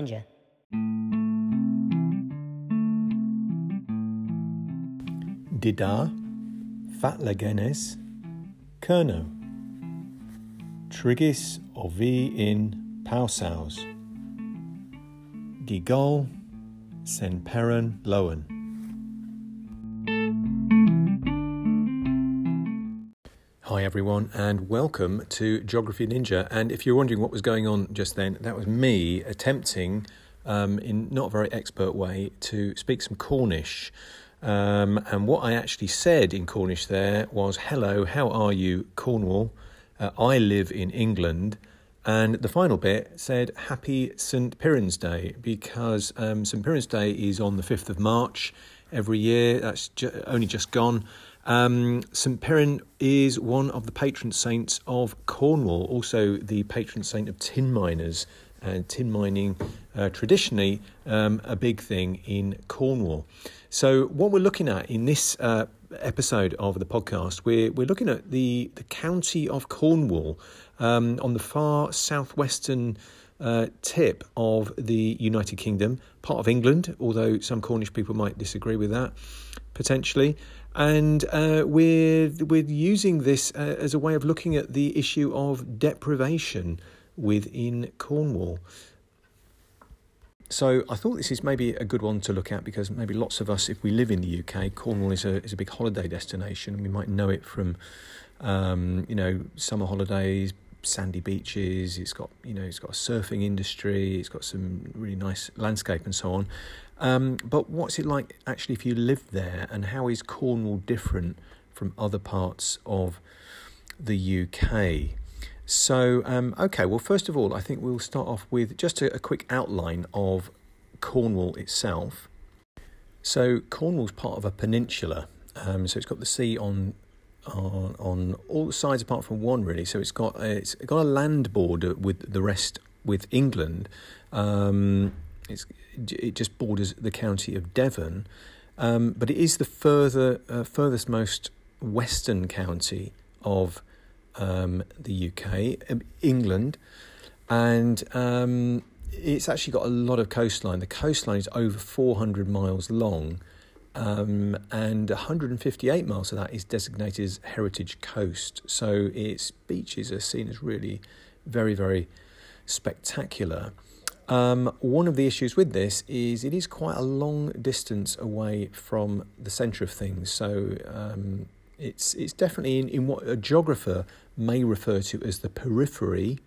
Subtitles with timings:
[0.00, 0.24] Ninja.
[5.58, 6.10] Didar,
[7.00, 7.98] Fatlagenes,
[8.80, 9.26] Kerno,
[10.88, 13.78] Trigis ovi in Pausaus,
[15.66, 16.28] Digol,
[17.04, 18.59] Senperan Lowen.
[23.70, 26.48] Hi everyone, and welcome to Geography Ninja.
[26.50, 30.08] And if you're wondering what was going on just then, that was me attempting,
[30.44, 33.92] um, in not a very expert way, to speak some Cornish.
[34.42, 39.52] Um, and what I actually said in Cornish there was, Hello, how are you, Cornwall?
[40.00, 41.56] Uh, I live in England.
[42.04, 44.58] And the final bit said, Happy St.
[44.58, 46.64] Piran's Day, because um, St.
[46.64, 48.52] Piran's Day is on the 5th of March
[48.92, 49.60] every year.
[49.60, 51.04] That's ju- only just gone.
[51.46, 52.40] Um, St.
[52.40, 57.72] Piran is one of the patron saints of Cornwall, also the patron saint of tin
[57.72, 58.26] miners.
[58.62, 59.56] And tin mining,
[59.96, 63.24] uh, traditionally, um, a big thing in Cornwall.
[63.70, 65.64] So, what we're looking at in this uh,
[65.98, 70.38] episode of the podcast, we're, we're looking at the, the county of Cornwall
[70.78, 72.98] um, on the far southwestern
[73.40, 78.76] uh, tip of the United Kingdom, part of England, although some Cornish people might disagree
[78.76, 79.14] with that
[79.72, 80.36] potentially.
[80.74, 85.34] And uh, we're, we're using this uh, as a way of looking at the issue
[85.34, 86.80] of deprivation
[87.16, 88.60] within Cornwall.
[90.48, 93.40] So I thought this is maybe a good one to look at because maybe lots
[93.40, 96.08] of us, if we live in the UK, Cornwall is a is a big holiday
[96.08, 96.82] destination.
[96.82, 97.76] We might know it from,
[98.40, 101.98] um, you know, summer holidays, sandy beaches.
[101.98, 104.16] It's got you know it's got a surfing industry.
[104.16, 106.46] It's got some really nice landscape and so on.
[106.98, 111.38] Um, but what's it like actually if you live there, and how is Cornwall different
[111.72, 113.20] from other parts of
[113.98, 115.16] the UK?
[115.70, 119.14] So, um, okay, well, first of all, I think we'll start off with just a,
[119.14, 120.50] a quick outline of
[121.00, 122.28] Cornwall itself.
[123.22, 126.94] So, Cornwall's part of a peninsula, um, so it's got the sea on
[127.46, 129.84] on on all sides apart from one, really.
[129.84, 133.88] So it's got a, it's got a land border with the rest with England.
[134.32, 135.12] Um,
[135.48, 138.26] it's it just borders the county of Devon,
[138.78, 141.50] um, but it is the further uh, furthest most
[141.80, 143.12] western county
[143.42, 143.82] of
[144.36, 146.76] um, the UK, um, England,
[147.48, 150.78] and um, it's actually got a lot of coastline.
[150.78, 153.40] The coastline is over 400 miles long,
[153.94, 158.62] um, and 158 miles of that is designated as heritage coast.
[158.66, 161.00] So its beaches are seen as really
[161.46, 162.08] very, very
[162.66, 163.72] spectacular.
[164.28, 168.70] Um, one of the issues with this is it is quite a long distance away
[168.72, 170.30] from the centre of things.
[170.30, 171.46] So um,
[171.78, 174.06] it's it's definitely in, in what a geographer
[174.36, 176.38] may refer to as the periphery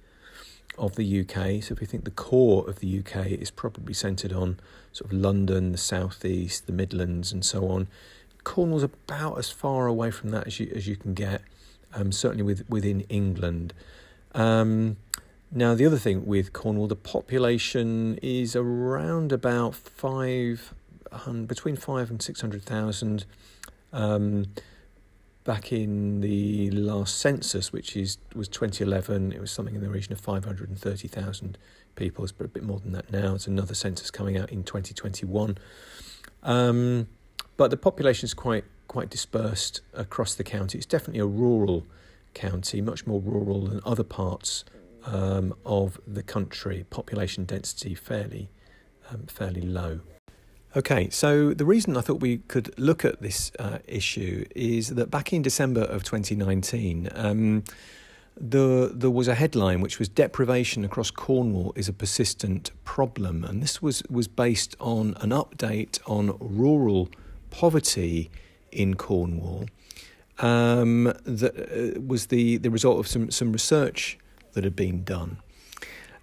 [0.78, 1.64] of the UK.
[1.64, 4.60] So if we think the core of the UK is probably centred on
[4.92, 7.88] sort of London, the southeast, the Midlands, and so on,
[8.44, 11.42] Cornwall's about as far away from that as you as you can get.
[11.96, 13.72] Um, certainly with, within England.
[14.34, 14.98] Um,
[15.52, 20.74] now, the other thing with Cornwall, the population is around about five,
[21.46, 23.26] between five and six hundred thousand.
[23.92, 24.48] Um,
[25.44, 30.14] back in the last census, which is was 2011, it was something in the region
[30.14, 31.58] of 530,000
[31.96, 32.24] people.
[32.24, 33.36] It's a bit more than that now.
[33.36, 35.58] It's another census coming out in 2021.
[36.44, 37.08] Um,
[37.58, 40.78] but the population is quite quite dispersed across the county.
[40.78, 41.86] It's definitely a rural
[42.34, 44.66] county, much more rural than other parts
[45.06, 46.86] um, of the country.
[46.90, 48.50] Population density fairly
[49.10, 50.02] um, fairly low.
[50.76, 55.12] Okay, so the reason I thought we could look at this uh, issue is that
[55.12, 57.64] back in December of 2019, um,
[58.36, 63.44] the, there was a headline which was Deprivation across Cornwall is a persistent problem.
[63.44, 67.08] And this was, was based on an update on rural
[67.52, 68.32] poverty
[68.72, 69.68] in Cornwall.
[70.40, 71.56] Um, that
[71.98, 74.18] uh, was the, the result of some, some research
[74.54, 75.38] that had been done.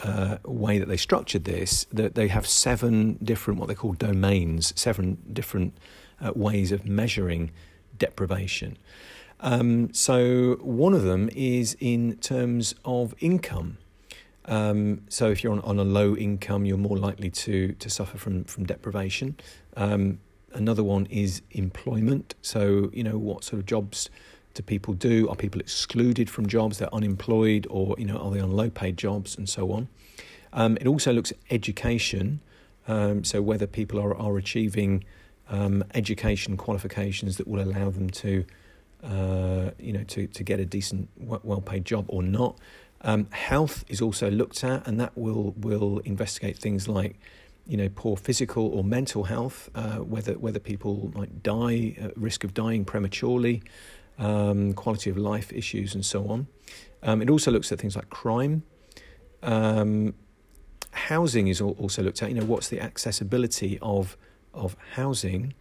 [0.00, 4.72] uh, way that they structured this, that they have seven different, what they call domains,
[4.76, 5.76] seven different
[6.20, 7.50] uh, ways of measuring
[7.98, 8.76] deprivation.
[9.40, 13.78] Um, so one of them is in terms of income.
[14.46, 18.18] Um, so if you're on, on a low income, you're more likely to to suffer
[18.18, 19.36] from from deprivation.
[19.76, 20.20] Um,
[20.52, 22.34] another one is employment.
[22.42, 24.08] So you know what sort of jobs
[24.54, 25.28] do people do?
[25.28, 26.78] Are people excluded from jobs?
[26.78, 29.88] They're unemployed, or you know are they on low paid jobs and so on.
[30.52, 32.40] Um, it also looks at education.
[32.88, 35.04] Um, so whether people are are achieving
[35.48, 38.44] um, education qualifications that will allow them to
[39.02, 42.58] uh, you know, to, to get a decent, well paid job or not.
[43.02, 47.18] Um, health is also looked at, and that will will investigate things like,
[47.66, 52.54] you know, poor physical or mental health, uh, whether whether people might die, risk of
[52.54, 53.62] dying prematurely,
[54.18, 56.46] um, quality of life issues, and so on.
[57.02, 58.62] Um, it also looks at things like crime.
[59.42, 60.14] Um,
[60.90, 62.30] housing is also looked at.
[62.30, 64.16] You know, what's the accessibility of
[64.54, 65.54] of housing?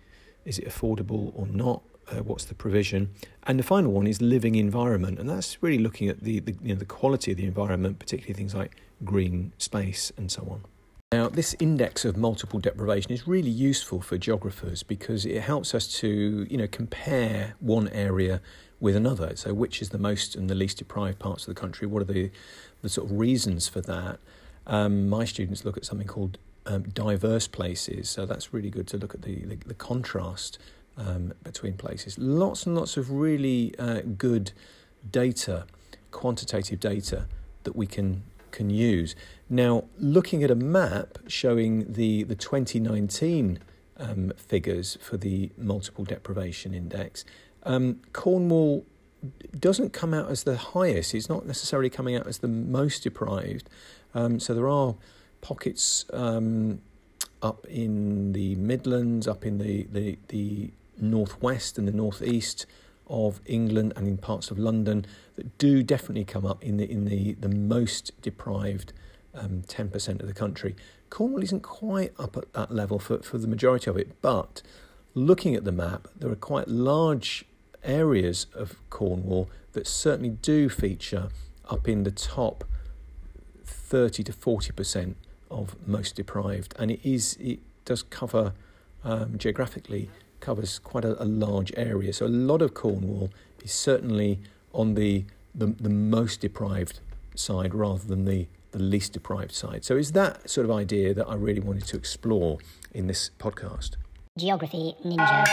[0.46, 1.82] Is it affordable or not?
[2.12, 3.10] Uh, what's the provision,
[3.44, 6.74] and the final one is living environment, and that's really looking at the, the you
[6.74, 10.62] know the quality of the environment, particularly things like green space and so on.
[11.12, 15.88] Now, this index of multiple deprivation is really useful for geographers because it helps us
[16.00, 18.42] to you know compare one area
[18.80, 19.36] with another.
[19.36, 21.88] So, which is the most and the least deprived parts of the country?
[21.88, 22.32] What are the
[22.82, 24.20] the sort of reasons for that?
[24.68, 28.98] Um, my students look at something called um, diverse places, so that's really good to
[28.98, 30.58] look at the, the, the contrast
[30.98, 32.18] um, between places.
[32.18, 34.52] Lots and lots of really uh, good
[35.10, 35.66] data,
[36.12, 37.28] quantitative data
[37.64, 39.16] that we can can use.
[39.50, 43.60] Now, looking at a map showing the the 2019
[43.98, 47.26] um, figures for the multiple deprivation index,
[47.64, 48.86] um, Cornwall
[49.58, 51.14] doesn't come out as the highest.
[51.14, 53.70] It's not necessarily coming out as the most deprived.
[54.14, 54.96] Um, so there are
[55.42, 56.82] pockets um,
[57.42, 62.66] up in the Midlands, up in the the, the northwest and the northeast
[63.08, 65.06] of England and in parts of London
[65.36, 68.94] that do definitely come up in the in the, the most deprived
[69.34, 70.76] um, 10% of the country.
[71.10, 74.62] Cornwall isn't quite up at that level for, for the majority of it, but
[75.14, 77.46] looking at the map, there are quite large
[77.84, 81.30] areas of Cornwall that certainly do feature
[81.70, 82.64] up in the top
[83.64, 85.16] 30 to 40%
[85.52, 88.54] of most deprived, and it is it does cover
[89.04, 90.10] um, geographically
[90.46, 92.14] covers quite a, a, large area.
[92.14, 93.32] So a lot of Cornwall
[93.64, 94.40] is certainly
[94.74, 95.26] on the,
[95.56, 97.00] the, the most deprived
[97.34, 99.84] side rather than the, the least deprived side.
[99.84, 102.60] So is that sort of idea that I really wanted to explore
[102.94, 103.96] in this podcast.
[104.38, 105.46] Geography Ninja.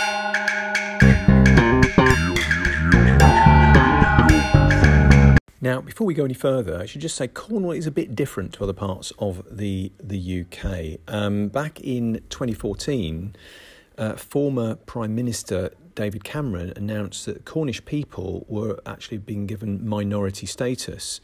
[5.62, 8.52] Now, before we go any further, I should just say Cornwall is a bit different
[8.54, 10.98] to other parts of the the UK.
[11.06, 13.36] Um, back in 2014,
[14.02, 20.46] uh, former Prime Minister David Cameron announced that Cornish people were actually being given minority
[20.46, 21.20] status.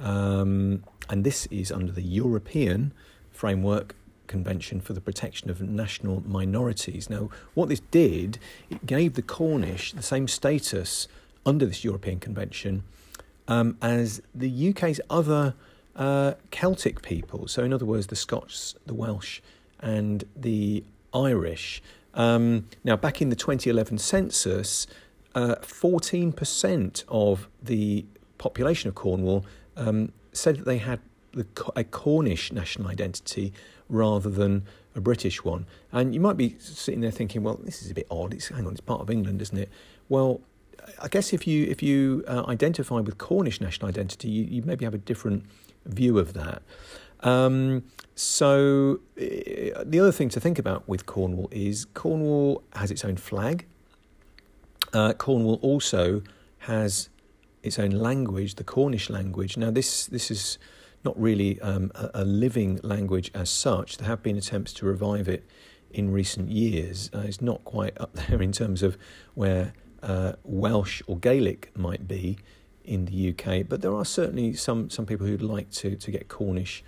[0.00, 2.92] Um, and this is under the European
[3.30, 3.94] Framework
[4.28, 7.10] Convention for the Protection of National Minorities.
[7.10, 8.38] Now, what this did,
[8.70, 11.08] it gave the Cornish the same status
[11.44, 12.84] under this European Convention
[13.46, 15.54] um, as the UK's other
[15.96, 17.46] uh, Celtic people.
[17.46, 19.40] So, in other words, the Scots, the Welsh,
[19.80, 21.82] and the Irish.
[22.14, 24.86] Um, now, back in the 2011 census,
[25.34, 28.04] uh, 14% of the
[28.38, 29.44] population of Cornwall
[29.76, 31.00] um, said that they had
[31.32, 33.52] the, a Cornish national identity
[33.88, 34.64] rather than
[34.94, 35.66] a British one.
[35.90, 38.34] And you might be sitting there thinking, well, this is a bit odd.
[38.34, 39.70] It's, hang on, it's part of England, isn't it?
[40.08, 40.40] Well,
[41.00, 44.84] I guess if you if you uh, identify with Cornish national identity, you, you maybe
[44.84, 45.44] have a different
[45.86, 46.62] view of that.
[47.22, 53.04] Um, so uh, the other thing to think about with Cornwall is Cornwall has its
[53.04, 53.66] own flag.
[54.92, 56.22] Uh, Cornwall also
[56.58, 57.08] has
[57.62, 59.56] its own language, the Cornish language.
[59.56, 60.58] Now this this is
[61.04, 63.98] not really um, a, a, living language as such.
[63.98, 65.44] There have been attempts to revive it
[65.90, 67.10] in recent years.
[67.12, 68.96] Uh, it's not quite up there in terms of
[69.34, 72.38] where uh, Welsh or Gaelic might be
[72.84, 76.28] in the UK, but there are certainly some some people who'd like to to get
[76.28, 76.84] Cornish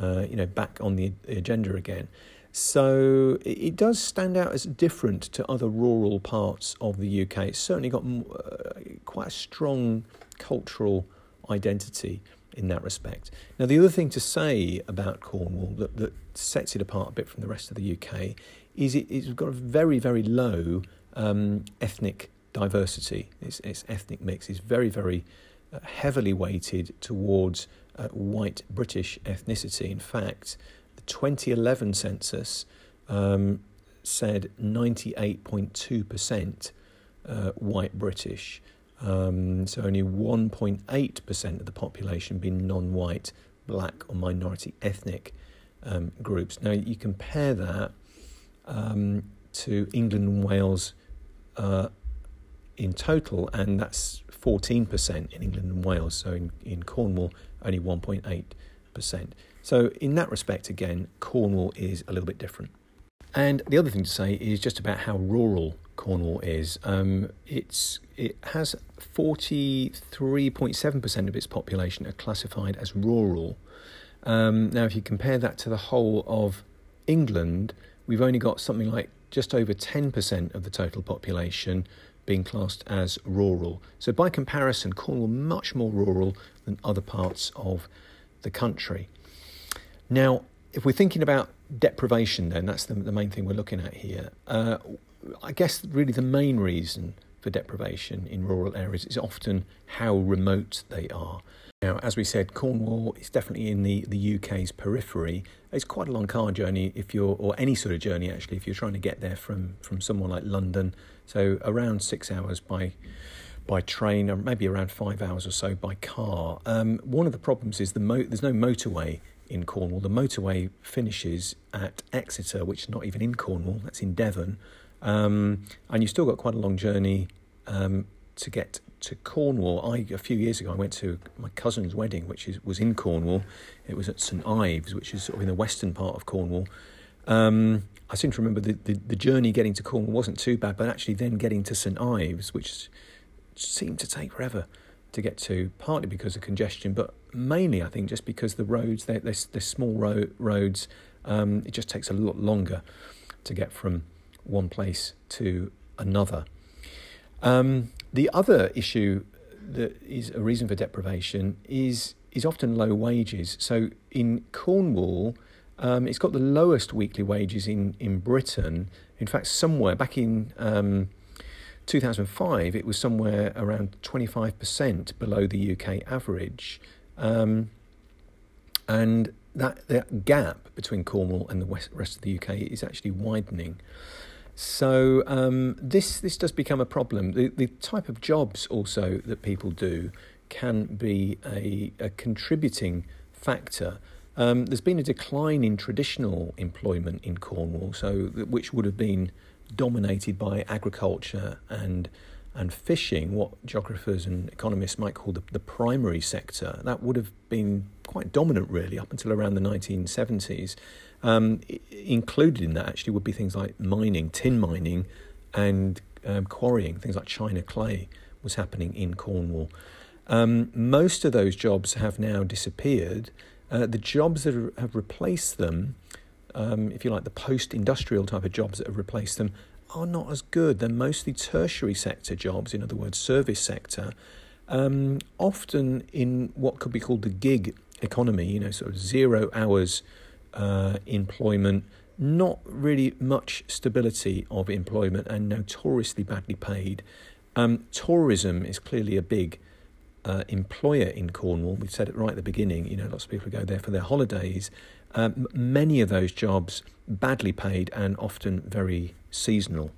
[0.00, 2.08] uh, you know, back on the agenda again.
[2.52, 7.48] So it does stand out as different to other rural parts of the UK.
[7.48, 10.04] It's certainly got uh, quite a strong
[10.38, 11.04] cultural
[11.50, 12.22] identity
[12.56, 13.32] in that respect.
[13.58, 17.28] Now, the other thing to say about Cornwall that, that sets it apart a bit
[17.28, 18.36] from the rest of the UK
[18.76, 20.82] is it, it's got a very, very low
[21.14, 23.30] um, ethnic diversity.
[23.40, 25.24] Its, its ethnic mix is very, very
[25.72, 29.90] uh, heavily weighted towards uh, white British ethnicity.
[29.90, 30.56] In fact,
[30.96, 32.66] the 2011 census
[33.08, 33.60] um,
[34.02, 36.72] said 98.2%
[37.26, 38.62] uh, white British.
[39.00, 43.32] Um, so only 1.8% of the population being non-white,
[43.66, 45.34] black or minority ethnic
[45.82, 46.60] um, groups.
[46.62, 47.92] Now you compare that
[48.66, 50.94] um, to England and Wales
[51.56, 51.88] uh,
[52.76, 56.14] in total, and that's 14% in England and Wales.
[56.14, 57.32] So in, in Cornwall,
[57.64, 59.28] only 1.8%.
[59.62, 62.70] So in that respect, again, Cornwall is a little bit different.
[63.34, 66.78] And the other thing to say is just about how rural Cornwall is.
[66.84, 73.56] Um, it's it has 43.7% of its population are classified as rural.
[74.22, 76.62] Um, now, if you compare that to the whole of
[77.06, 77.74] England,
[78.06, 81.86] we've only got something like just over 10% of the total population
[82.26, 83.82] being classed as rural.
[83.98, 87.88] So, by comparison, Cornwall much more rural than other parts of
[88.42, 89.08] the country.
[90.10, 93.94] Now, if we're thinking about deprivation, then that's the, the main thing we're looking at
[93.94, 94.30] here.
[94.46, 94.78] Uh,
[95.42, 100.82] I guess really the main reason for deprivation in rural areas is often how remote
[100.88, 101.42] they are.
[101.84, 105.44] Now, as we said, Cornwall is definitely in the, the UK's periphery.
[105.70, 108.66] It's quite a long car journey if you're, or any sort of journey actually, if
[108.66, 110.94] you're trying to get there from, from somewhere like London.
[111.26, 112.92] So around six hours by
[113.66, 116.58] by train, or maybe around five hours or so by car.
[116.64, 120.00] Um, one of the problems is the mo- there's no motorway in Cornwall.
[120.00, 123.80] The motorway finishes at Exeter, which is not even in Cornwall.
[123.84, 124.56] That's in Devon,
[125.02, 127.28] um, and you've still got quite a long journey
[127.66, 129.92] um, to get to Cornwall.
[129.92, 132.94] I a few years ago I went to my cousin's wedding, which is, was in
[132.94, 133.42] Cornwall.
[133.86, 136.66] It was at St Ives, which is sort of in the western part of Cornwall.
[137.26, 140.76] Um, I seem to remember the, the, the, journey getting to Cornwall wasn't too bad,
[140.76, 142.88] but actually then getting to St Ives, which
[143.56, 144.66] seemed to take forever
[145.12, 149.06] to get to, partly because of congestion, but mainly I think just because the roads
[149.06, 150.88] they're, they're, they're small ro- roads.
[151.24, 152.82] Um, it just takes a lot longer
[153.44, 154.02] to get from
[154.44, 156.44] one place to another.
[157.42, 159.24] Um, the other issue
[159.72, 163.56] that is a reason for deprivation is is often low wages.
[163.60, 165.36] So in Cornwall,
[165.78, 168.88] um, it's got the lowest weekly wages in in Britain.
[169.18, 171.10] In fact, somewhere back in um,
[171.86, 176.80] 2005, it was somewhere around 25% below the UK average,
[177.18, 177.70] um,
[178.88, 183.10] and that that gap between Cornwall and the west, rest of the UK is actually
[183.10, 183.80] widening.
[184.54, 187.32] So um, this this does become a problem.
[187.32, 190.10] The the type of jobs also that people do
[190.48, 193.98] can be a, a contributing factor.
[194.36, 199.32] Um, there's been a decline in traditional employment in Cornwall, so which would have been
[199.74, 202.08] dominated by agriculture and
[202.54, 206.80] and fishing, what geographers and economists might call the, the primary sector.
[206.84, 210.76] That would have been quite dominant, really, up until around the 1970s.
[211.24, 215.06] Um, included in that actually would be things like mining, tin mining,
[215.54, 216.96] and um, quarrying.
[216.98, 218.08] Things like China clay
[218.42, 219.70] was happening in Cornwall.
[220.26, 223.30] Um, most of those jobs have now disappeared.
[223.70, 225.94] Uh, the jobs that are, have replaced them,
[226.54, 229.52] um, if you like, the post-industrial type of jobs that have replaced them,
[229.94, 230.78] are not as good.
[230.78, 234.12] They're mostly tertiary sector jobs, in other words, service sector,
[234.68, 238.44] um, often in what could be called the gig economy.
[238.44, 240.02] You know, sort of zero hours
[240.54, 241.84] uh, employment,
[242.16, 247.02] not really much stability of employment, and notoriously badly paid.
[247.56, 249.60] Um, tourism is clearly a big
[250.24, 251.76] uh, employer in Cornwall.
[251.76, 252.86] We said it right at the beginning.
[252.86, 254.70] You know, lots of people go there for their holidays.
[255.14, 259.90] Um, many of those jobs badly paid and often very seasonal.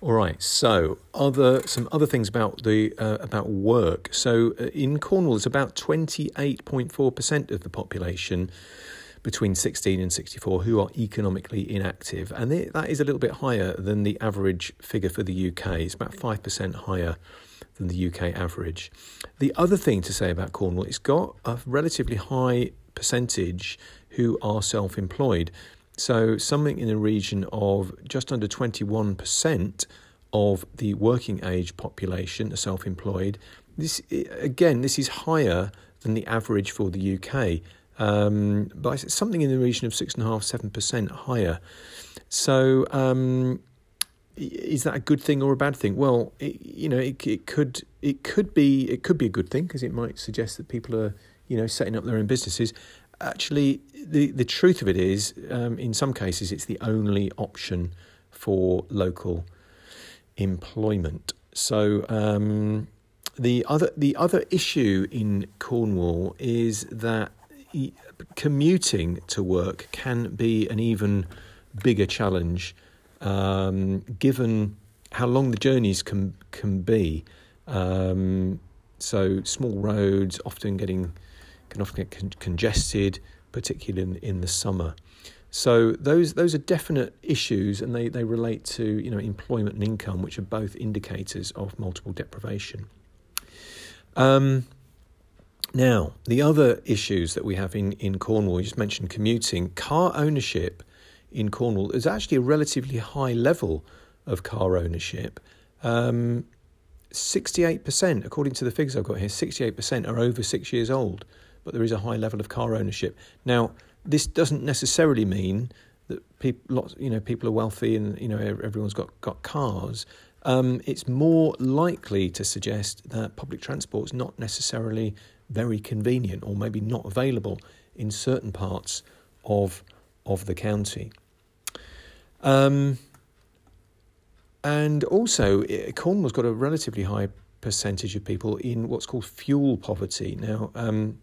[0.00, 0.40] All right.
[0.40, 4.10] So, other some other things about the uh, about work.
[4.12, 8.50] So, uh, in Cornwall, it's about twenty eight point four percent of the population
[9.28, 13.74] between 16 and 64 who are economically inactive, and that is a little bit higher
[13.74, 15.80] than the average figure for the UK.
[15.80, 17.16] It's about 5% higher
[17.74, 18.90] than the UK average.
[19.38, 23.78] The other thing to say about Cornwall, it's got a relatively high percentage
[24.16, 25.50] who are self employed.
[25.98, 29.86] So, something in the region of just under 21%
[30.32, 33.36] of the working age population are self employed.
[33.76, 35.70] This, again, this is higher
[36.00, 37.60] than the average for the UK.
[37.98, 41.60] Um, by something in the region of six and a half, seven percent higher.
[42.28, 43.60] So, um,
[44.36, 45.96] is that a good thing or a bad thing?
[45.96, 49.50] Well, it, you know, it, it could it could be it could be a good
[49.50, 51.14] thing because it might suggest that people are
[51.48, 52.72] you know setting up their own businesses.
[53.20, 57.92] Actually, the the truth of it is, um, in some cases, it's the only option
[58.30, 59.44] for local
[60.36, 61.32] employment.
[61.52, 62.04] So.
[62.08, 62.88] Um,
[63.40, 67.30] the other the other issue in Cornwall is that
[68.34, 71.26] commuting to work can be an even
[71.82, 72.74] bigger challenge
[73.20, 74.76] um, given
[75.12, 77.24] how long the journeys can can be.
[77.66, 78.60] Um,
[78.98, 81.12] so small roads often getting
[81.68, 83.20] can often get con- congested,
[83.52, 84.94] particularly in, in the summer.
[85.50, 89.84] So those those are definite issues, and they, they relate to you know employment and
[89.84, 92.86] income, which are both indicators of multiple deprivation.
[94.16, 94.66] Um,
[95.74, 100.12] now, the other issues that we have in, in Cornwall, you just mentioned commuting, car
[100.14, 100.82] ownership
[101.30, 103.84] in Cornwall is actually a relatively high level
[104.26, 105.40] of car ownership.
[105.82, 106.44] Um,
[107.12, 111.24] 68%, according to the figures I've got here, 68% are over six years old,
[111.64, 113.16] but there is a high level of car ownership.
[113.44, 113.72] Now,
[114.04, 115.70] this doesn't necessarily mean
[116.08, 120.06] that people, lots, you know, people are wealthy and you know everyone's got got cars.
[120.44, 125.14] Um, it's more likely to suggest that public transport is not necessarily
[125.50, 127.58] very convenient or maybe not available
[127.96, 129.02] in certain parts
[129.44, 129.82] of
[130.26, 131.10] of the county.
[132.42, 132.98] Um,
[134.62, 135.64] and also,
[135.94, 137.28] Cornwall's got a relatively high
[137.60, 140.36] percentage of people in what's called fuel poverty.
[140.40, 141.18] Now, um,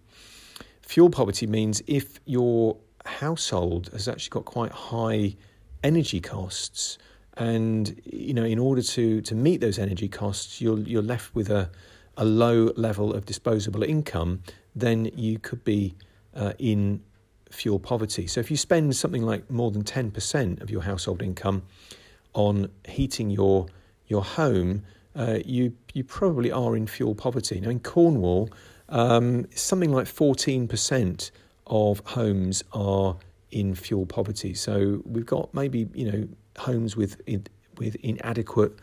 [0.82, 5.36] fuel poverty means if your household has actually got quite high
[5.84, 6.98] energy costs,
[7.38, 11.50] and you know, in order to to meet those energy costs, you're you're left with
[11.50, 11.70] a
[12.18, 14.42] a low level of disposable income,
[14.76, 15.96] then you could be
[16.34, 17.02] uh, in
[17.50, 18.28] fuel poverty.
[18.28, 21.64] So if you spend something like more than 10% of your household income
[22.34, 23.68] on heating your
[24.08, 24.84] your home,
[25.16, 27.60] uh, you you probably are in fuel poverty.
[27.60, 28.50] Now in Cornwall,
[28.90, 31.32] um, something like 14%
[31.68, 33.16] of homes are
[33.52, 34.54] in fuel poverty.
[34.54, 37.22] So we've got maybe you know homes with
[37.78, 38.74] with inadequate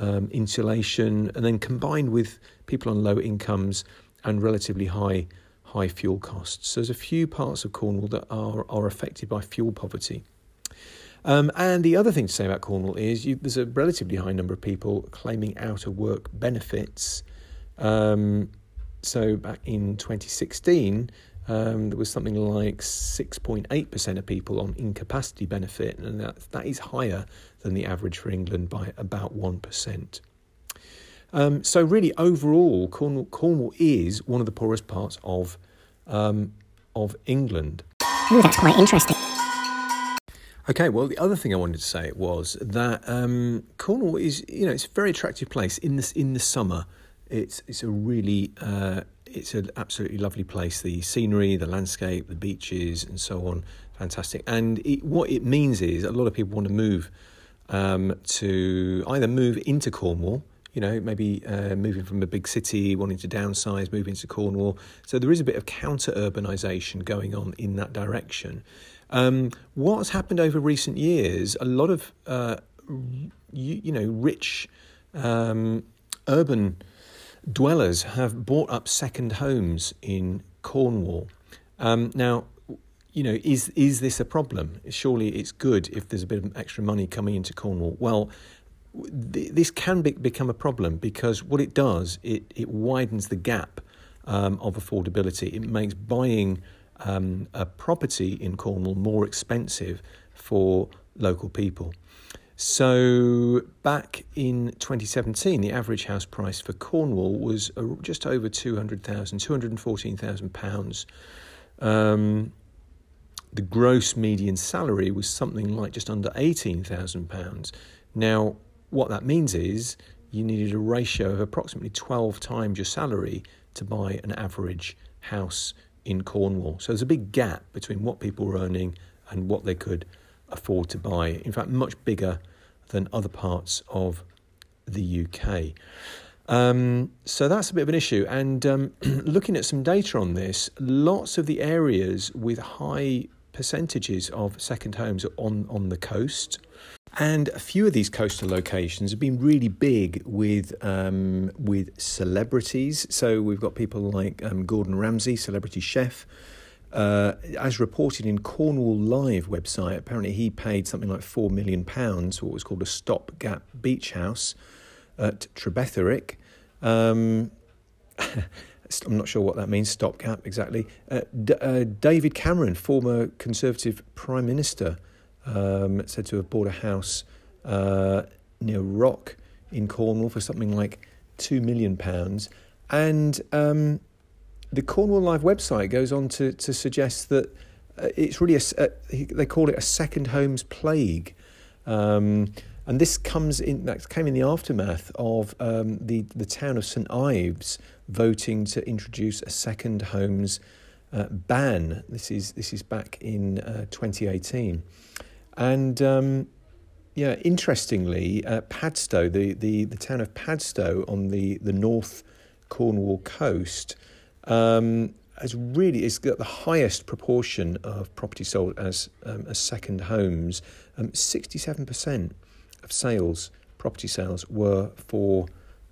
[0.00, 3.84] um, insulation, and then combined with people on low incomes
[4.24, 5.28] and relatively high
[5.70, 6.68] high fuel costs.
[6.68, 10.24] So there's a few parts of Cornwall that are, are affected by fuel poverty.
[11.24, 14.32] Um, and the other thing to say about Cornwall is you, there's a relatively high
[14.32, 17.22] number of people claiming out of work benefits.
[17.78, 18.50] Um,
[19.02, 21.10] so back in 2016,
[21.50, 26.78] um, there was something like 6.8% of people on incapacity benefit, and that, that is
[26.78, 27.26] higher
[27.62, 30.20] than the average for England by about 1%.
[31.32, 35.58] Um, so, really, overall, Cornwall, Cornwall, is one of the poorest parts of,
[36.06, 36.52] um,
[36.94, 37.82] of England.
[38.30, 39.16] Ooh, that's quite interesting.
[40.68, 44.66] Okay, well, the other thing I wanted to say was that um, Cornwall is, you
[44.66, 46.86] know, it's a very attractive place in the in the summer.
[47.28, 49.00] It's it's a really uh,
[49.32, 50.82] it's an absolutely lovely place.
[50.82, 53.64] The scenery, the landscape, the beaches, and so on,
[53.98, 54.42] fantastic.
[54.46, 57.10] And it, what it means is a lot of people want to move
[57.68, 62.94] um, to either move into Cornwall, you know, maybe uh, moving from a big city,
[62.96, 64.78] wanting to downsize, move into Cornwall.
[65.06, 68.62] So there is a bit of counter urbanisation going on in that direction.
[69.10, 72.56] Um, what's happened over recent years, a lot of, uh,
[72.88, 74.68] you, you, know, rich
[75.14, 75.82] um,
[76.28, 76.76] urban
[77.50, 81.28] dwellers have bought up second homes in Cornwall.
[81.78, 82.44] Um, now,
[83.12, 84.80] you know, is is this a problem?
[84.88, 87.96] Surely it's good if there's a bit of extra money coming into Cornwall.
[87.98, 88.30] Well,
[89.32, 93.36] th- this can be, become a problem because what it does, it it widens the
[93.36, 93.80] gap
[94.26, 95.52] um, of affordability.
[95.52, 96.62] It makes buying
[97.00, 100.02] um, a property in Cornwall more expensive
[100.34, 101.92] for local people.
[102.62, 107.70] So back in 2017, the average house price for Cornwall was
[108.02, 111.06] just over 200,000, 214,000 pounds.
[111.78, 112.52] Um,
[113.50, 117.72] the gross median salary was something like just under 18,000 pounds.
[118.14, 118.56] Now,
[118.90, 119.96] what that means is
[120.30, 123.42] you needed a ratio of approximately 12 times your salary
[123.72, 125.72] to buy an average house
[126.04, 126.78] in Cornwall.
[126.78, 128.98] So there's a big gap between what people were earning
[129.30, 130.04] and what they could
[130.50, 131.28] afford to buy.
[131.28, 132.38] In fact, much bigger
[132.90, 134.22] than other parts of
[134.86, 135.72] the UK.
[136.48, 138.26] Um, so that's a bit of an issue.
[138.28, 144.30] And um, looking at some data on this, lots of the areas with high percentages
[144.30, 146.58] of second homes are on, on the coast.
[147.18, 153.06] And a few of these coastal locations have been really big with um, with celebrities.
[153.10, 156.24] So we've got people like um, Gordon Ramsay, celebrity chef,
[156.92, 162.46] uh, as reported in Cornwall Live website, apparently he paid something like £4 million for
[162.46, 164.54] what was called a stopgap beach house
[165.18, 166.36] at Trebetherick.
[166.82, 167.50] Um,
[168.18, 170.86] I'm not sure what that means, stopgap exactly.
[171.10, 174.96] Uh, D- uh, David Cameron, former Conservative Prime Minister,
[175.46, 177.24] um, said to have bought a house
[177.64, 178.22] uh,
[178.60, 179.36] near Rock
[179.70, 181.98] in Cornwall for something like £2 million.
[182.90, 184.00] And um,
[184.72, 187.46] the Cornwall Live website goes on to, to suggest that
[187.98, 191.34] uh, it's really a, a, they call it a second homes plague.
[191.86, 192.52] Um,
[192.86, 196.84] and this comes in that came in the aftermath of um, the the town of
[196.84, 197.78] St Ives
[198.08, 200.60] voting to introduce a second homes
[201.12, 202.02] uh, ban.
[202.08, 204.82] This is this is back in uh, 2018,
[205.56, 206.48] and um,
[207.14, 212.22] yeah, interestingly, uh, Padstow, the, the the town of Padstow on the the North
[212.70, 213.94] Cornwall coast.
[214.44, 220.02] Um, has really it's got the highest proportion of property sold as um, as second
[220.02, 220.60] homes.
[220.98, 222.36] Um, Sixty-seven percent
[222.82, 225.46] of sales, property sales, were for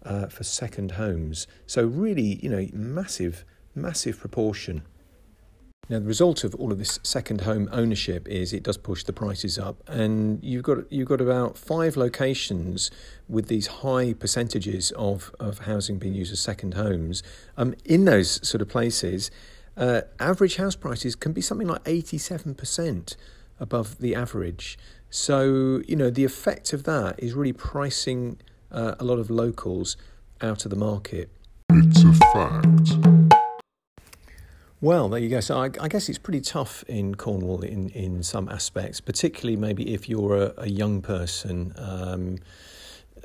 [0.05, 1.47] uh, for second homes.
[1.67, 4.83] So really, you know, massive, massive proportion.
[5.91, 9.13] Now, the result of all of this second home ownership is it does push the
[9.15, 12.91] prices up, and you've got you've got about five locations
[13.27, 17.23] with these high percentages of, of housing being used as second homes.
[17.57, 19.31] Um, in those sort of places,
[19.79, 23.17] uh, average house prices can be something like eighty seven percent
[23.59, 24.79] above the average.
[25.09, 28.39] So you know the effect of that is really pricing
[28.71, 29.97] uh, a lot of locals
[30.43, 31.31] out of the market.
[31.71, 33.38] It's a fact.
[34.81, 35.41] Well, there you go.
[35.41, 39.93] So I, I, guess it's pretty tough in Cornwall in, in some aspects, particularly maybe
[39.93, 41.73] if you're a, a young person.
[41.77, 42.39] Um,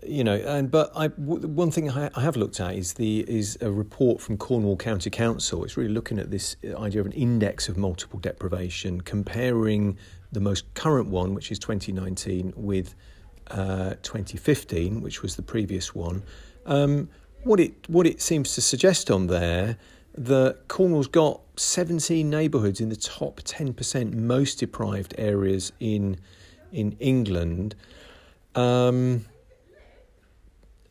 [0.01, 3.19] you know, and but I, w- one thing I, I have looked at is the
[3.19, 5.63] is a report from Cornwall County Council.
[5.63, 9.97] It's really looking at this idea of an index of multiple deprivation, comparing
[10.31, 12.95] the most current one, which is 2019, with
[13.51, 16.23] uh, 2015, which was the previous one.
[16.65, 17.09] Um,
[17.43, 19.77] what it what it seems to suggest on there
[20.15, 26.17] that Cornwall's got 17 neighbourhoods in the top 10% most deprived areas in
[26.71, 27.75] in England.
[28.55, 29.25] Um,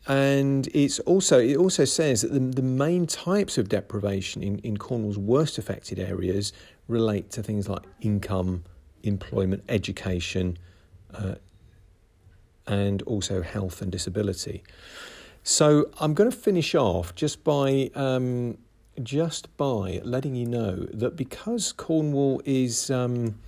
[0.06, 4.76] and it's also it also says that the, the main types of deprivation in, in
[4.76, 6.52] Cornwall's worst affected areas
[6.88, 8.64] relate to things like income,
[9.02, 10.58] employment, education,
[11.14, 11.36] uh,
[12.66, 14.62] and also health and disability.
[15.44, 18.58] So I'm going to finish off just by um,
[19.02, 23.38] just by letting you know that because Cornwall is um,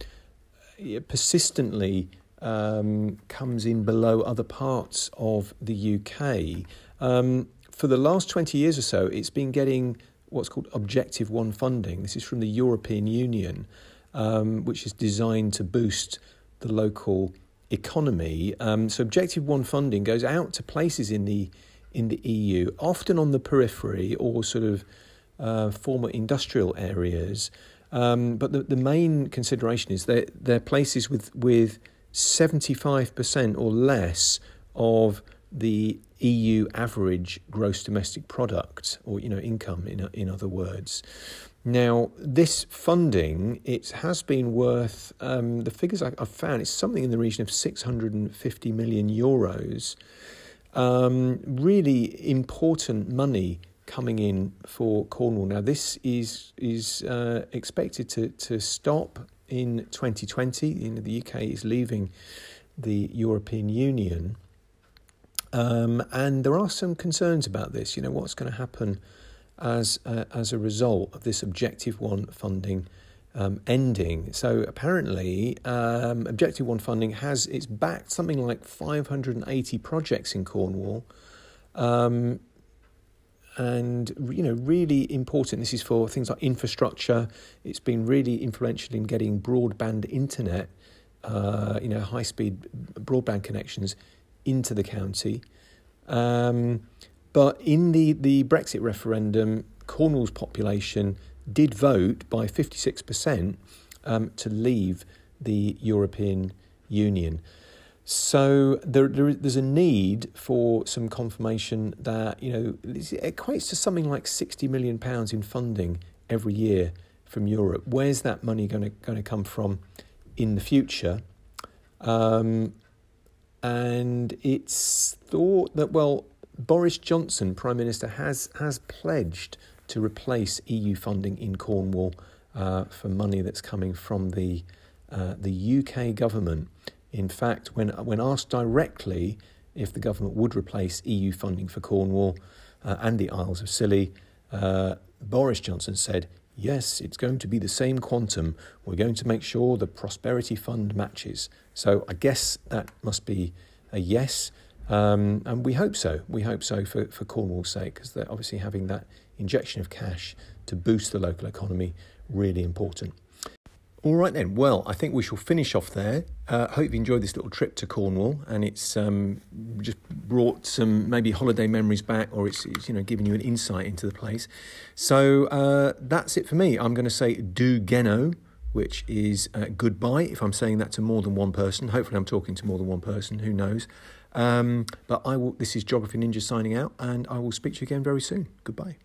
[1.08, 2.08] persistently
[2.40, 6.66] um, comes in below other parts of the UK,
[7.00, 9.96] um, for the last 20 years or so, it's been getting
[10.28, 12.02] what's called Objective One funding.
[12.02, 13.66] This is from the European Union,
[14.14, 16.18] um, which is designed to boost
[16.60, 17.32] the local
[17.70, 18.54] economy.
[18.60, 21.50] Um, so Objective One funding goes out to places in the
[21.92, 24.84] in the EU, often on the periphery or sort of
[25.38, 27.50] uh, former industrial areas.
[27.92, 31.78] Um, but the, the main consideration is that they're places with, with
[32.12, 34.40] 75% or less
[34.74, 41.02] of the EU average gross domestic product or you know income in in other words.
[41.64, 47.04] Now this funding it has been worth um, the figures I, have found it's something
[47.04, 49.96] in the region of 650 million euros.
[50.74, 55.46] Um, really important money coming in for Cornwall.
[55.46, 60.68] Now, this is is uh, expected to to stop in 2020.
[60.68, 62.10] You know, the UK is leaving
[62.76, 64.36] the European Union,
[65.52, 67.96] um, and there are some concerns about this.
[67.96, 69.00] You know, what's going to happen
[69.58, 72.86] as uh, as a result of this Objective One funding.
[73.36, 74.32] Um, ending.
[74.32, 81.04] So apparently, um, Objective One funding has it's backed something like 580 projects in Cornwall,
[81.74, 82.38] um,
[83.56, 85.60] and you know really important.
[85.60, 87.28] This is for things like infrastructure.
[87.64, 90.68] It's been really influential in getting broadband internet
[91.24, 93.96] uh, you know high speed broadband connections
[94.44, 95.42] into the county.
[96.06, 96.82] Um,
[97.32, 101.16] but in the, the Brexit referendum Cornwall's population
[101.50, 103.56] did vote by 56%
[104.04, 105.04] um, to leave
[105.40, 106.52] the European
[106.88, 107.40] Union
[108.04, 113.76] so there, there, there's a need for some confirmation that you know it equates to
[113.76, 116.92] something like sixty million pounds in funding every year
[117.24, 117.84] from Europe.
[117.86, 119.78] Where's that money going to going to come from
[120.36, 121.22] in the future?
[122.00, 122.74] Um,
[123.62, 126.26] and it's thought that well,
[126.58, 129.56] Boris Johnson, Prime Minister, has has pledged
[129.88, 132.14] to replace EU funding in Cornwall
[132.54, 134.62] uh, for money that's coming from the
[135.10, 136.68] uh, the UK government.
[137.14, 139.38] In fact, when when asked directly
[139.76, 142.36] if the government would replace EU funding for Cornwall
[142.84, 144.12] uh, and the Isles of Scilly,
[144.50, 148.56] uh, Boris Johnson said, Yes, it's going to be the same quantum.
[148.84, 151.48] We're going to make sure the Prosperity Fund matches.
[151.72, 153.52] So I guess that must be
[153.92, 154.50] a yes.
[154.88, 156.20] Um, and we hope so.
[156.28, 159.06] We hope so for, for Cornwall's sake, because they're obviously having that
[159.38, 160.34] injection of cash
[160.66, 161.94] to boost the local economy
[162.28, 163.14] really important.
[164.04, 164.54] All right then.
[164.54, 166.26] Well, I think we shall finish off there.
[166.46, 169.40] Uh, hope you enjoyed this little trip to Cornwall, and it's um,
[169.80, 173.40] just brought some maybe holiday memories back, or it's, it's, you know giving you an
[173.40, 174.46] insight into the place.
[174.94, 176.76] So uh, that's it for me.
[176.78, 178.32] I'm going to say do geno,
[178.72, 180.24] which is uh, goodbye.
[180.24, 182.86] If I'm saying that to more than one person, hopefully I'm talking to more than
[182.86, 183.38] one person.
[183.38, 183.88] Who knows?
[184.32, 185.52] Um, but I will.
[185.52, 188.48] This is Geography Ninja signing out, and I will speak to you again very soon.
[188.64, 188.96] Goodbye.